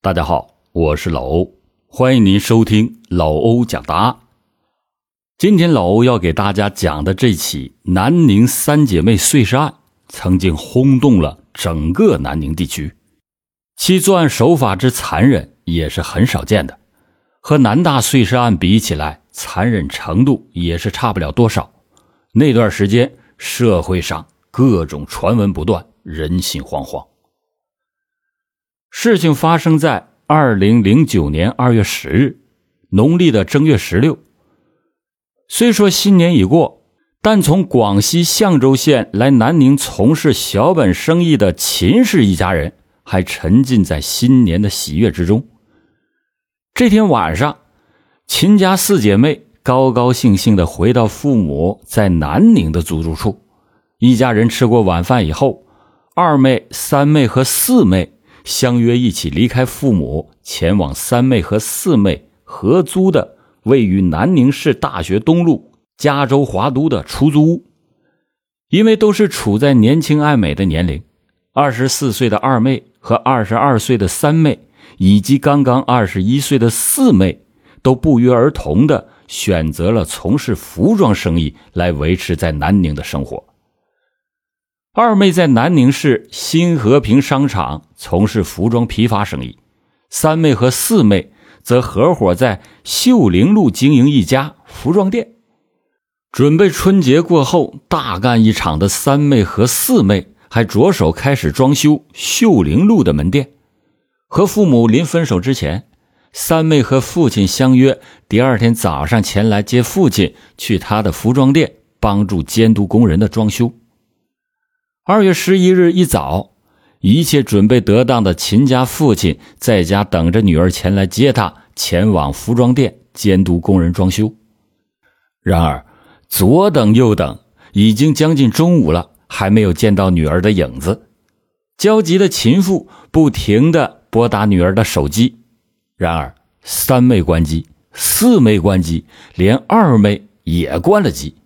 [0.00, 1.54] 大家好，我是老欧，
[1.88, 4.16] 欢迎您收听老欧讲答案。
[5.36, 9.74] 今天老欧要给大家讲的这起南宁三姐妹碎尸案，
[10.06, 12.94] 曾经轰动了整个南宁地区，
[13.76, 16.78] 其作案手法之残忍也是很少见的，
[17.40, 21.72] 和南大碎尸案比起来，残忍程度也是差不了多少。
[22.30, 27.04] 那段时间，社会上各种传闻不断，人心惶惶。
[28.90, 32.38] 事情发生在二零零九年二月十日，
[32.90, 34.18] 农历的正月十六。
[35.46, 36.82] 虽说新年已过，
[37.22, 45.46] 但从广西象州县来南宁从事小本生意的秦氏一家人还沉浸在新年的喜悦之中。
[46.74, 47.58] 这天晚上，
[48.26, 53.42] 秦家四姐妹高高兴兴的回到父母在南宁的租住处。
[53.98, 55.64] 一家人吃过晚饭以后，
[56.14, 58.14] 二妹、三妹和四妹。
[58.48, 67.66] 相约一起离开父母，前往三妹和四妹合租的位于南宁市大学东路加州华都的出租屋。
[68.70, 71.02] 因为都是处在年轻爱美的年龄，
[71.52, 74.58] 二十四岁的二妹和二十二岁的三妹，
[74.96, 77.42] 以及刚刚二十一岁的四妹，
[77.82, 83.44] 都不约而同的选择了从事服装生意来维持在南宁的生活。
[85.00, 89.56] 二妹在南宁市新和平商场从事服装批发生意，
[90.10, 91.30] 三妹和四妹
[91.62, 95.34] 则合伙在秀陵路经营一家服装店。
[96.32, 103.50] 准备春节过后大干一场的三妹和四妹，还着手开始装修秀陵路的门店。
[104.26, 105.86] 和父母临分手之前，
[106.32, 113.72] 三妹和父亲相约第二天早上前来接父亲去他的服装店，帮助监督工人的装修。
[115.08, 116.50] 二月十一日一早，
[117.00, 124.34] 一切准备得当的秦家父亲在家等着女儿前来接他，前往服装店监督工人装修。
[125.40, 125.86] 然而，
[126.28, 127.38] 左等右等，
[127.72, 131.06] 已经将近中午了，还没有见到女儿的影子。
[131.78, 135.38] 焦急的秦父不停的拨打女儿的手机，
[135.96, 141.36] 然而三妹关机，四妹关机，连二妹也关了机。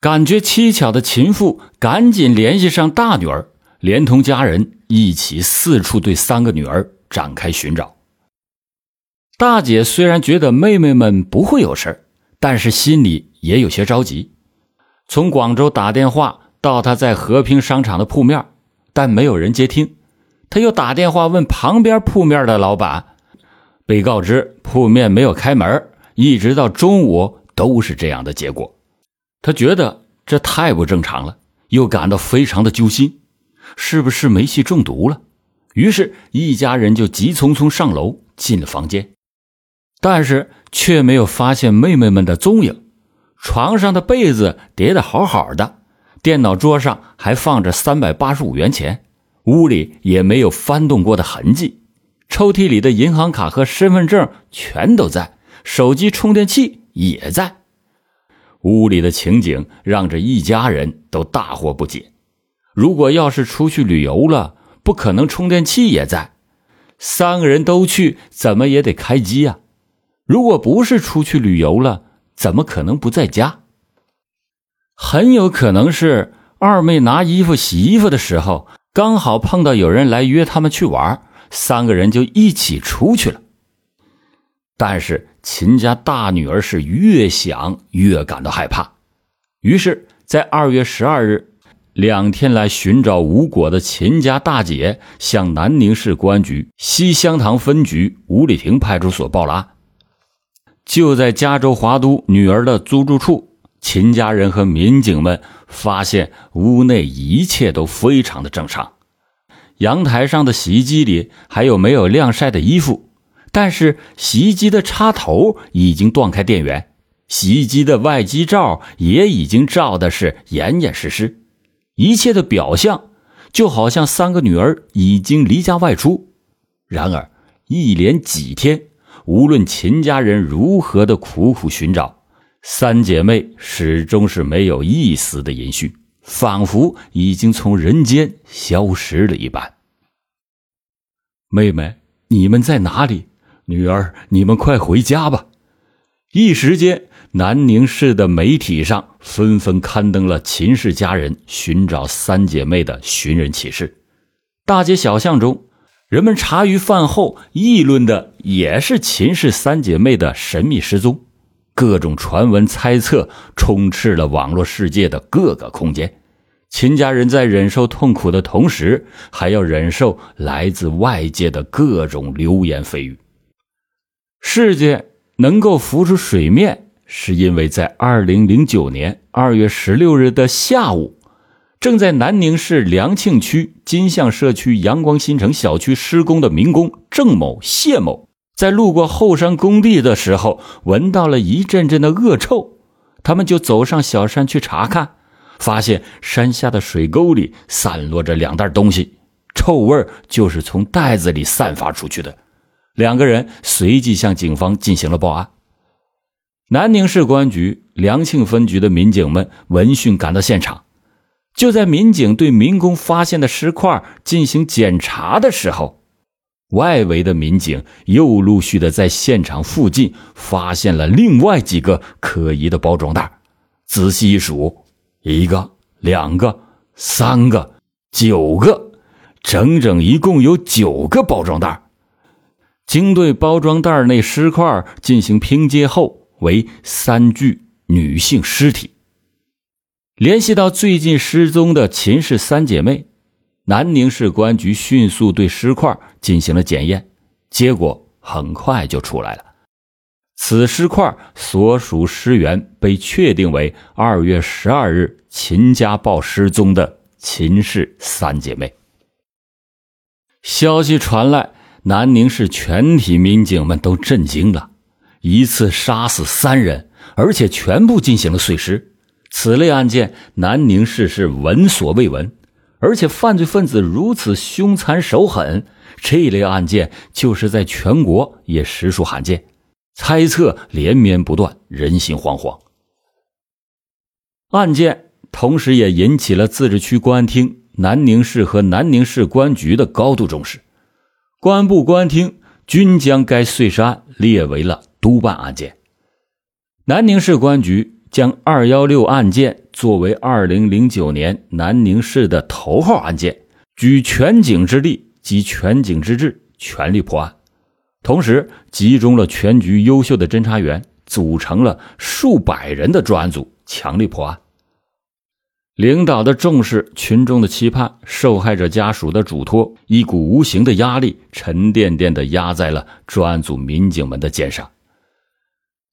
[0.00, 3.48] 感觉蹊跷的秦父赶紧联系上大女儿，
[3.80, 7.96] 连同家人一起四处对三个女儿展开寻找。
[9.36, 12.06] 大姐虽然觉得妹妹们不会有事
[12.38, 14.32] 但是心里也有些着急。
[15.06, 18.46] 从广州打电话到她在和平商场的铺面，
[18.94, 19.96] 但没有人接听。
[20.48, 23.04] 她又打电话问旁边铺面的老板，
[23.84, 28.79] 被告知铺面没有开门，一直到中午都是这样的结果。
[29.42, 33.20] 他觉得这太不正常了，又感到非常的揪心，
[33.76, 35.22] 是不是煤气中毒了？
[35.74, 39.10] 于是，一家人就急匆匆上楼进了房间，
[40.00, 42.84] 但是却没有发现妹妹们的踪影。
[43.36, 45.78] 床上的被子叠得好好的，
[46.22, 49.04] 电脑桌上还放着三百八十五元钱，
[49.44, 51.80] 屋里也没有翻动过的痕迹，
[52.28, 57.59] 抽屉里的银行卡和身份证全都在，手机充电器也在。
[58.62, 62.12] 屋里的情景让这一家人都大惑不解。
[62.74, 66.32] 如果要是出去旅游了，不可能充电器也在。
[66.98, 69.58] 三个人都去，怎么也得开机呀。
[70.26, 72.02] 如果不是出去旅游了，
[72.36, 73.60] 怎么可能不在家？
[74.94, 83.40] 很有可能是二妹拿衣服、洗衣服的时候，刚好碰到有人来约他们去玩，三个人就一起出去了。
[84.80, 88.92] 但是秦家大女儿是越想越感到害怕，
[89.60, 91.52] 于是，在二月十二日，
[91.92, 99.68] 两天来寻找无果的秦家大姐向南宁市公安局西乡塘分局五里亭派出所报了案。
[100.86, 108.92] 就在加州华都女儿的租住处，秦家人和民警们发现屋内一切都非常的正常，
[109.76, 113.09] 阳台上的洗衣机里还有没有晾晒的衣服。
[113.52, 116.92] 但是洗衣机的插头已经断开电源，
[117.28, 121.40] 洗衣机的外机罩也已经罩的是严严实实，
[121.96, 123.10] 一切的表象
[123.52, 126.32] 就好像三个女儿已经离家外出。
[126.86, 127.30] 然而，
[127.66, 128.82] 一连几天，
[129.24, 132.22] 无论秦家人如何的苦苦寻找，
[132.62, 135.92] 三姐妹始终是没有一丝的音讯，
[136.22, 139.74] 仿佛已经从人间消失了一般。
[141.48, 141.96] 妹妹，
[142.28, 143.26] 你们在哪里？
[143.70, 145.46] 女儿，你们快回家吧！
[146.32, 153.98] 一时间，南宁市的媒体上纷纷刊登了秦氏家人寻找三姐妹的寻人启事。
[154.66, 155.66] 大街小巷中，
[156.08, 161.20] 人们茶余饭后议论的也是秦氏三姐妹的神秘失踪，
[161.72, 166.12] 各种传闻猜测充斥了网络世界的各个空间。
[166.70, 173.16] 秦家人在忍受痛苦的同时，还要忍受来自外界的各种流言蜚语。
[174.40, 175.06] 事件
[175.36, 181.18] 能够浮出水面，是因为在二零零九年二月十六日的下午，
[181.78, 192.78] 正在南宁市良庆区金象社区阳光新城小区施工的民工郑某、谢某，在路过后山工地的时候，闻到了一阵阵的恶臭，
[193.22, 195.16] 他们就走上小山去查看。
[195.58, 199.18] 发现山下的水沟里散落着两袋东西，
[199.54, 202.38] 臭味就是从袋子里散发出去的。
[203.00, 205.48] 两个人随即向警方进行了报案。
[206.68, 210.84] 南宁市公安局良庆分局的民警们闻讯赶到现场，
[211.54, 216.02] 就在民警对民工发现的尸块进行检查的时候，
[216.72, 223.40] 外围的民警又陆续的在现场附近发现了另外几个可疑的包装袋。
[223.86, 224.84] 仔细一数。
[225.22, 226.60] 一个、两个、
[226.94, 227.74] 三个、
[228.10, 228.92] 九个，
[229.42, 231.82] 整整一共有九个包装袋。
[232.90, 238.96] 经对包装袋内尸块进行拼接后，为三具女性尸体。
[240.16, 243.06] 联系到最近失踪的秦氏三姐妹，
[243.66, 247.08] 南宁市公安局迅速对尸块进行了检验，
[247.48, 249.44] 结果很快就出来了。
[250.34, 258.74] 此尸块所属尸源被确定为二月十二日秦家暴失踪的秦氏三姐妹。
[260.42, 261.50] 消息传来，
[261.84, 264.70] 南宁市全体民警们都震惊了，
[265.20, 268.94] 一次杀死三人，而且全部进行了碎尸。
[269.30, 272.32] 此类案件，南宁市是闻所未闻，
[272.80, 275.64] 而且犯罪分子如此凶残手狠，
[275.96, 279.44] 这一类案件就是在全国也实属罕见。
[279.94, 282.58] 猜测连绵不断，人心惶惶。
[284.50, 290.60] 案件同时也引起了自治区公安厅、南宁市和南宁市公安局的高度重视，
[291.42, 292.34] 公安部、公安厅
[292.66, 295.78] 均将该碎尸案列为了督办案件。
[296.84, 303.38] 南宁市公安局将“二幺六”案件作为二零零九年南宁市的头号案件，
[303.74, 307.34] 举全警之力及全警之智，全力破案。
[308.02, 314.38] 同时，集中了全局优秀的侦查员，组成了数百人的专案组，强力破案。
[315.80, 324.68] 领导的重视，群众的期盼，受害者家属的嘱托，一股无形的压力沉甸甸地压在了专案组民警们的肩上。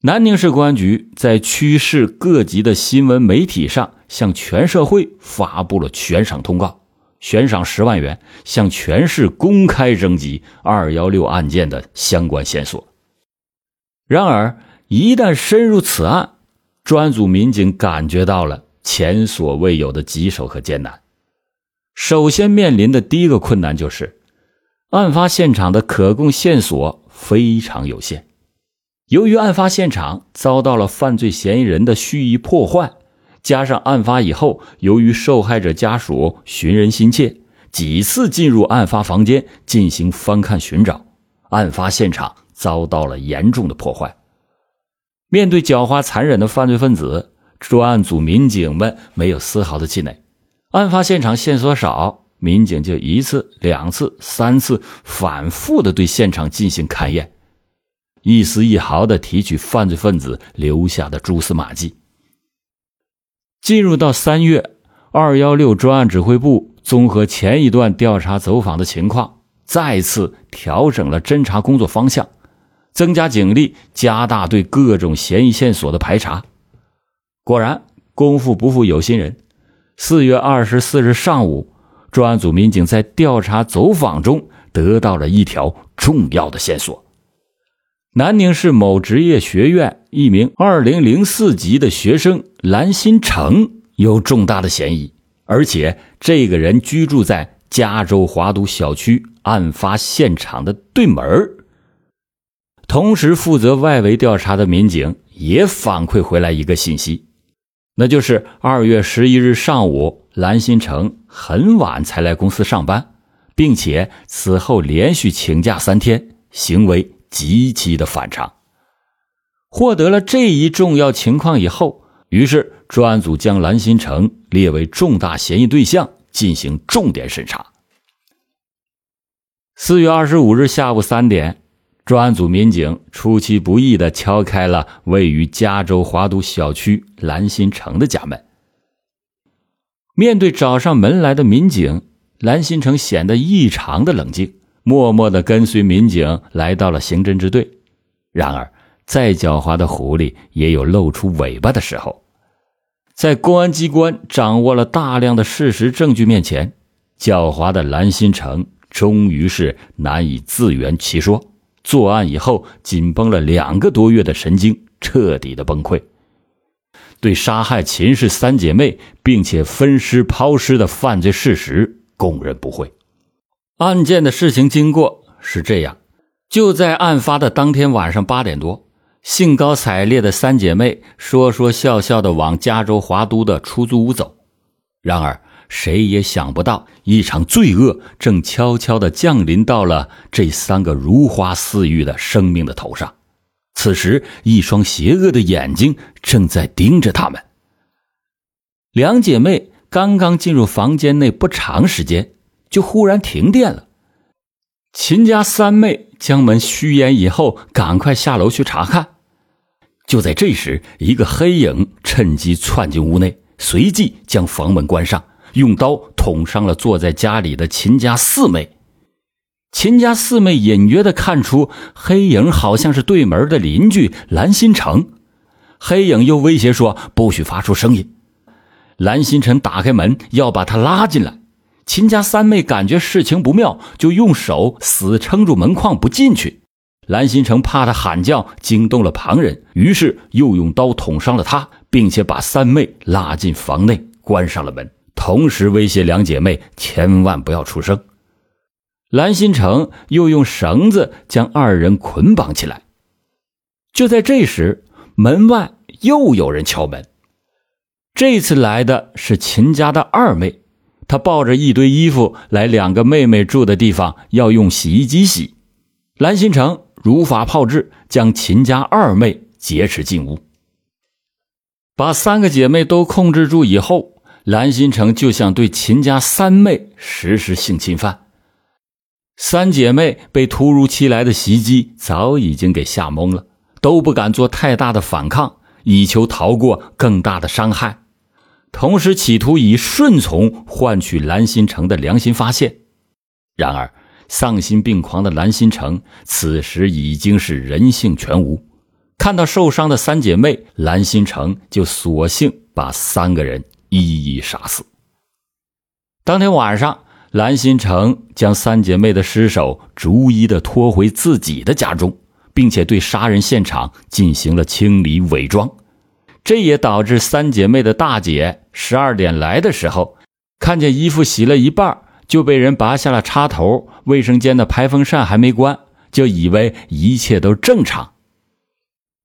[0.02, 6.82] 南宁市公安局在区市各级的新闻媒体上，向全社会发布了悬赏通告。
[7.22, 12.90] 悬赏十万元，向全市公开征集“二幺六”案件的相关线索。
[14.06, 14.58] 然而，
[14.90, 16.32] 一旦深入此案，
[16.84, 21.02] 专案组民警感觉到了前所未有的棘手和艰难。
[21.94, 24.22] 首先面临的第一个困难就是，
[24.92, 28.28] 案发现场的可供线索非常有限。
[29.10, 32.94] 由于案发现场遭到了犯罪嫌疑人的蓄意破坏。
[33.44, 37.42] 加上案发以后，由于受害者家属寻人心切，
[37.72, 41.06] 几次进入案发房间进行翻看寻找，
[41.50, 44.16] 案发现场遭到了严重的破坏。
[45.28, 50.24] 面对狡猾残忍的犯罪分子，专案组民警们没有丝毫的气馁。
[50.72, 57.32] 案发现场线索少，民警就一次、两次、三次反复的对现场进行勘验，
[58.22, 61.96] 一丝一毫的提取犯罪分子留下的蛛丝马迹。
[63.62, 64.72] 进入到三月，
[65.12, 72.30] 二幺六专案指挥部综合前一段调查走访的情况，再次调整了侦查工作方向，
[72.94, 76.46] 增加警力，加大对各种嫌疑线索的排查。
[77.48, 79.38] 果然，功夫不负有心人。
[79.96, 81.72] 四月二十四日上午，
[82.12, 87.06] 专案组民警在调查走访中得到了一条重要的线索：
[88.16, 92.44] 南宁市某职业学院一名二零零四级的学生。
[92.62, 95.14] 蓝新成有重大的嫌疑，
[95.46, 101.24] 而且这个人居住在加州华都小区案发现场的对门
[102.90, 107.27] 同时，负责外围调查的民警也反馈回来一个信息，
[108.00, 113.16] 那就是二月十一日上午，蓝新成很晚才来公司上班，
[113.56, 118.54] 并且此后连续请假三天，行为极其的反常。
[119.70, 122.04] 获得了这一重要情况以后。
[122.30, 127.68] 于是，专案组将蓝新成列为重大嫌疑对象，进行重点审查。
[129.76, 131.64] 四月二十五日下午三点，
[132.08, 138.46] 专案组民警出其不意地敲开了位于加州华都小区蓝心城的家门。
[140.16, 142.04] 面对找上门来的民警，
[142.40, 147.70] 蓝心城显得异常的冷静，默默地跟随民警来到了刑侦支队。
[148.32, 148.72] 然而，
[149.06, 152.24] 再狡猾的狐狸也有露出尾巴的时候。
[153.14, 156.72] 在公安机关掌握了大量的事实证据面前，
[157.20, 161.44] 狡猾的蓝心城终于是难以自圆其说。
[161.88, 166.04] 作案以后紧绷了两个多月的神经彻底的崩溃。
[167.22, 172.92] 对杀害秦氏三姐妹并且分尸抛尸的犯罪事实供认不讳。
[173.78, 175.96] 案件的事情经过是这样：
[176.50, 178.90] 就在案发的当天晚上八点多，
[179.22, 184.36] 兴高采烈的三姐妹说说笑笑的往加州华都的出租屋走。
[185.02, 193.16] 然而，谁也想不到，一场罪恶正悄悄地降临到了这三个如花似玉的生命的头上。
[193.74, 197.44] 此时，一双邪恶的眼睛正在盯着他们。
[198.92, 202.32] 两姐妹刚刚进入房间内不长时间，
[202.70, 203.88] 就忽然停电了。
[204.94, 209.10] 秦家三妹将门虚掩以后，赶快下楼去查看。
[210.08, 215.24] 就在这时，一个黑影趁机窜进屋内，随即将房门关上，
[215.54, 218.78] 用刀捅伤了坐在家里的秦家四妹。
[219.72, 225.10] 秦家四妹隐约的看出黑影好像是对门的邻居蓝心成，
[225.78, 228.14] 黑影又威胁说不许发出声音。
[228.98, 231.40] 蓝心成打开门要把他拉进来，
[231.86, 236.62] 秦家三妹感觉事情不妙，就用手死撑住门框不进去。
[237.06, 248.06] 蓝心成怕他喊叫惊动了旁人，于是又用刀捅伤了他，并且把三妹拉进房内关上了门，同时威胁两姐妹千万不要出声。
[249.10, 252.84] 蓝心成又用绳子将二人捆绑起来。
[253.92, 257.06] 就在这时，门外又有人敲门。
[258.14, 260.62] 这次来的是秦家的二妹，
[261.08, 265.56] 她抱着一堆衣服来两个妹妹住的地方，要用洗衣机洗。
[266.18, 270.40] 蓝心成如法炮制，将秦家二妹劫持进屋，
[271.96, 274.17] 把三个姐妹都控制住以后，
[274.48, 278.28] 蓝心成就想对秦家三妹实施性侵犯。
[279.36, 283.46] 三姐妹被突如其来的袭击早已经给吓懵了，
[283.82, 288.04] 都不敢做太大的反抗，以求逃过更大的伤害，
[288.72, 292.78] 同时企图以顺从换取蓝心城的良心发现。
[293.58, 293.94] 然而，
[294.30, 298.66] 丧心病狂的蓝心城此时已经是人性全无，
[299.18, 304.86] 看到受伤的三姐妹，蓝心城就索性把三个人一一杀死。
[306.24, 307.00] 当天晚上。
[307.32, 312.18] 蓝心城将三姐妹的尸首逐一的拖回自己的家中，
[312.54, 315.70] 并且对杀人现场进行了清理伪装，
[316.46, 320.18] 这也导致三姐妹的大姐十二点来的时候，
[320.58, 325.78] 看见衣服洗了一半就被人拔下了插头，卫生间的排风扇还没关，
[326.10, 328.14] 就以为一切都正常。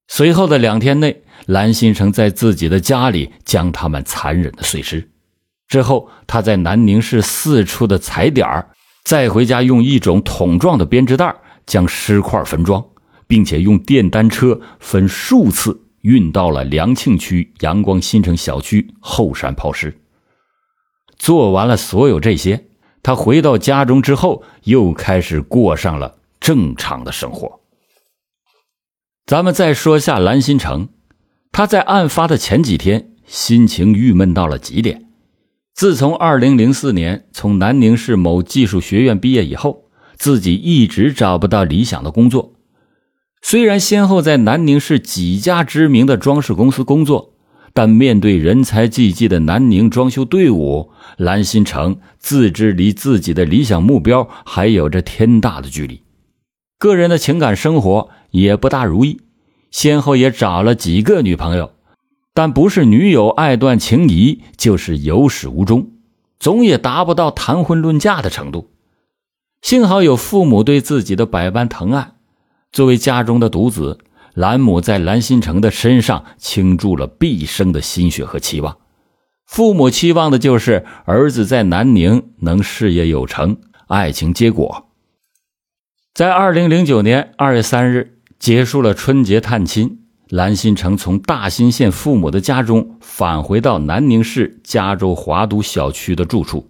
[0.08, 5.10] 随后的两天内，蓝心城在自己的家里将他们残忍的碎尸。
[5.68, 8.68] 之后，他在南宁市四处的踩点儿，
[9.04, 12.84] 再回家用一种桶状的编织袋将尸块分装，
[13.26, 19.96] 并且用电单车分数次运到了良庆区阳光新城小区后山抛尸。
[21.16, 22.66] 做完了所有这些，
[23.02, 27.61] 他回到家中之后，又开始过上了正常的生活。
[29.32, 30.90] 咱们再说下蓝心城，
[31.52, 35.06] 他在案发的前几天，心情郁闷到了极点。
[35.72, 39.84] 自从2004年从南宁市某技术学院毕业以后，
[40.16, 42.52] 自己一直找不到理想的工作。
[43.40, 47.32] 虽然先后在南宁市几家知名的装饰公司工作，
[47.72, 56.02] 但面对人才济济的南宁装修队伍，蓝心城自知离自己的理想目标还有着天大的距离。
[56.82, 59.20] 个人的情感生活也不大如意，
[59.70, 61.74] 先后也找了几个女朋友。
[62.34, 65.92] 但不是女友爱断情谊，就是有始无终，
[66.40, 68.70] 总也达不到谈婚论嫁的程度。
[69.60, 72.14] 幸好有父母对自己的百般疼爱，
[72.72, 73.98] 作为家中的独子，
[74.34, 78.76] 兰母在兰心城的身上倾注了毕生的心血和期望。
[79.46, 84.88] 父母期望的就是儿子在南宁能事业有成，爱情结果。
[86.14, 90.00] 在二零零九年二月三日，结束了春节探亲。
[90.28, 96.68] 蓝心城从大新县父母的家中返回到南宁市加州华都小区的住处，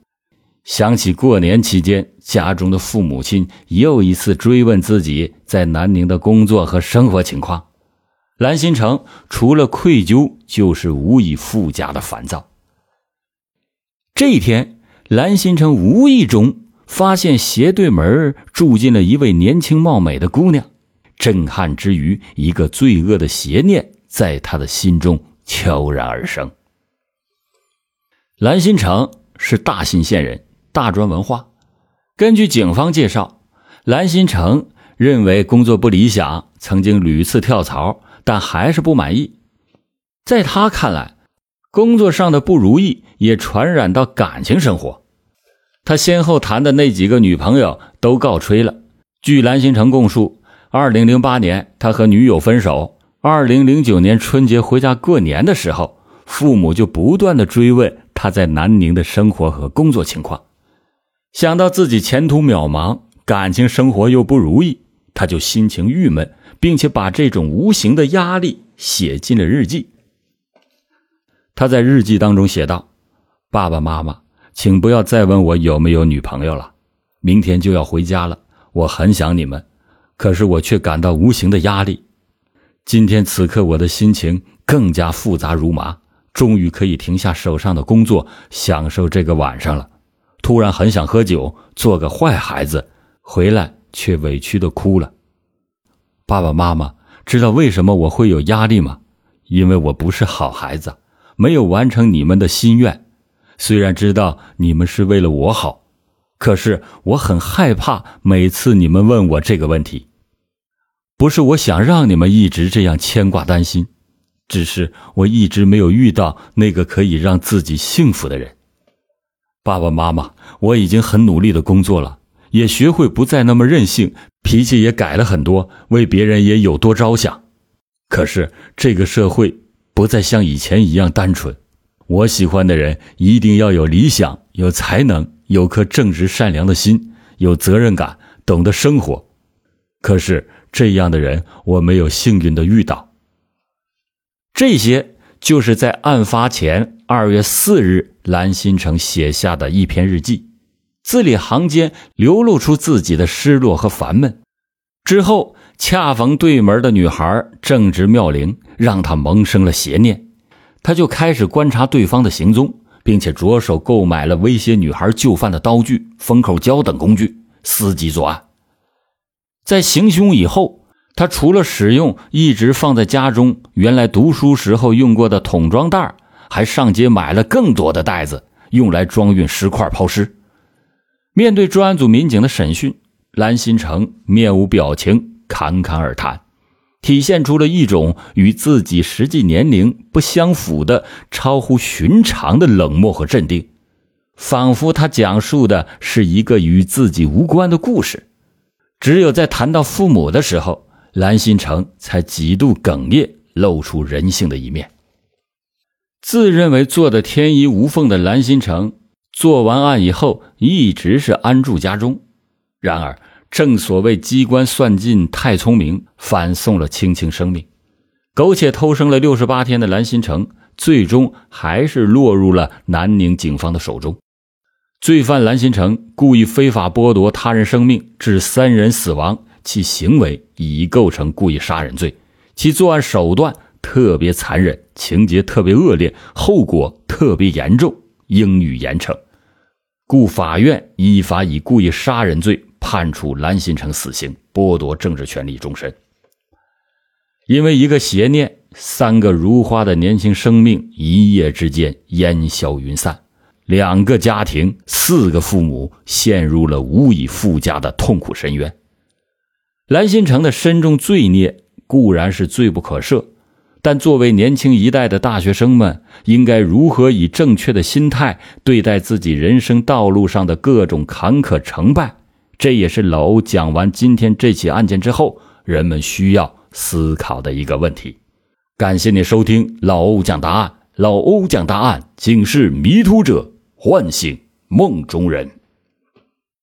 [0.62, 7.64] 想起过年期间家中的父母亲又一次追问自己在南宁的工作和生活情况，
[8.38, 12.48] 蓝新成除了愧疚，就是无以复加的烦躁。
[14.14, 16.61] 这一天，蓝新成无意中
[16.92, 20.62] 发现斜对门住进了一位年轻貌美的姑娘，
[21.16, 26.50] 震撼之余，一个罪恶的邪念在他的心中悄然而生。
[28.36, 31.46] 蓝新成是大新县人，大专文化。
[32.14, 33.40] 根据警方介绍，
[33.84, 34.68] 蓝新成
[34.98, 39.40] 认为工作不理想，曾经屡次跳槽，但还是不满意。
[40.26, 41.16] 在他看来，
[41.70, 45.01] 工作上的不如意也传染到感情生活，
[45.84, 48.76] 他先后谈的那几个女朋友都告吹了。
[49.20, 60.42] 据蓝新成供述，二零零八年他和女友分手，二零零九年春节回家过年的时候，父母就不断的追问他在南宁的生活和工作情况。
[61.32, 64.80] 想到自己前途渺茫，感情生活又不如意，
[65.14, 69.88] 他就心情郁闷，并且把这种无形的压力写进了日记。
[71.54, 72.88] 他在日记当中写道
[73.50, 74.20] ：“爸爸妈妈，
[74.54, 76.72] 请不要再问我有没有女朋友了。
[77.20, 78.38] 明天就要回家了，
[78.72, 79.64] 我很想你们，
[80.16, 82.04] 可是我却感到无形的压力。
[82.84, 85.98] 今天此刻，我的心情更加复杂如麻。
[86.32, 89.88] 终于可以停下手上的工作，享受这个晚上了。
[90.42, 92.88] 突然很想喝酒，做个坏孩子，
[93.20, 95.12] 回来却委屈的哭了。
[96.26, 96.94] 爸爸妈妈，
[97.26, 99.00] 知道为什么我会有压力吗？
[99.44, 100.96] 因为我不是好孩子。”
[101.34, 103.06] 没有完成你们的心愿，
[103.64, 105.84] 虽然知道你们是为了我好，
[106.36, 110.08] 可是我很害怕每次你们问我这个问题。
[111.16, 113.86] 不是我想让你们一直这样牵挂担心，
[114.48, 118.56] 只是我一直没有遇到那个可以让自己幸福的人。
[119.62, 122.18] 爸爸妈妈，我已经很努力的工作了，
[122.50, 127.44] 也学会不再那么任性，脾气也改了很多，为别人也有多着想。
[128.08, 129.56] 可是这个社会。
[129.94, 131.54] 不再像以前一样单纯。
[132.06, 139.26] 我喜欢的人一定要有理想、有才能、有颗正直善良的心、有责任感、懂得生活。
[140.00, 143.12] 可是这样的人我没有幸运的遇到。
[144.52, 150.50] 这些就是在案发前二月四日，蓝新成写下的一篇日记，
[151.02, 154.40] 字里行间流露出自己的失落和烦闷。
[155.04, 155.56] 之后。
[155.78, 160.28] 恰逢对门的女孩正值妙龄，让他萌生了邪念，
[160.82, 168.44] 他就开始观察对方的行踪，并且着手购买了威胁女孩就范的刀具、封口胶等工具，伺机作案。
[169.64, 170.80] 在行凶以后，
[171.14, 176.14] 他除了使用一直放在家中原来读书时候用过的桶装袋，
[176.50, 180.36] 还上街买了更多的袋子，用来装运尸块抛尸。
[181.32, 182.98] 面对专案组民警的审讯，
[183.32, 185.30] 蓝新成面无表情。
[185.48, 186.40] 侃侃而谈，
[187.02, 193.68] 体现出了一种与自己实际年龄不相符的超乎寻常的冷漠和镇定，
[194.36, 198.28] 仿佛他讲述的是一个与自己无关的故事。
[199.00, 204.92] 只有在谈到父母的时候，蓝心成才几度哽咽，露出人性的一面。
[206.20, 208.92] 自认为做的天衣无缝的蓝心成，
[209.32, 212.20] 做完案以后一直是安住家中，
[212.78, 213.18] 然而。
[213.52, 217.66] 正所谓机关算尽太聪明，反送了青青生命。
[218.34, 224.16] 苟且偷生了六十八天的蓝新成，最终还是落入了南宁警方的手中。
[225.02, 232.16] 罪犯蓝新成故意非法剥夺他人生命，致三人死亡，其行为已构成故意杀人罪，
[232.54, 237.94] 其作案手段特别残忍，情节特别恶劣，后果特别严重，
[238.28, 239.14] 应予严惩。
[240.06, 242.64] 故法院依法以故意杀人罪。
[242.92, 245.94] 判处蓝新成死刑，剥夺政治权利终身。
[247.46, 253.20] 因为一个邪念，三个如花的年轻生命一夜之间烟消云散，
[253.64, 258.76] 两个家庭，四个父母陷入了无以复加的痛苦深渊。
[259.86, 263.24] 蓝新成的深重罪孽固然是罪不可赦，
[263.80, 272.16] 但作为年轻一代的大学生们，应该如何以正确的心态对待自己人生道路上的各种坎坷成败？
[272.62, 278.16] 这也是老欧讲完今天这起案件之后，人们需要思考的一个问题。
[278.76, 285.50] 感谢你收听老欧讲答案，老欧讲答案，警示迷途者，唤醒梦中人。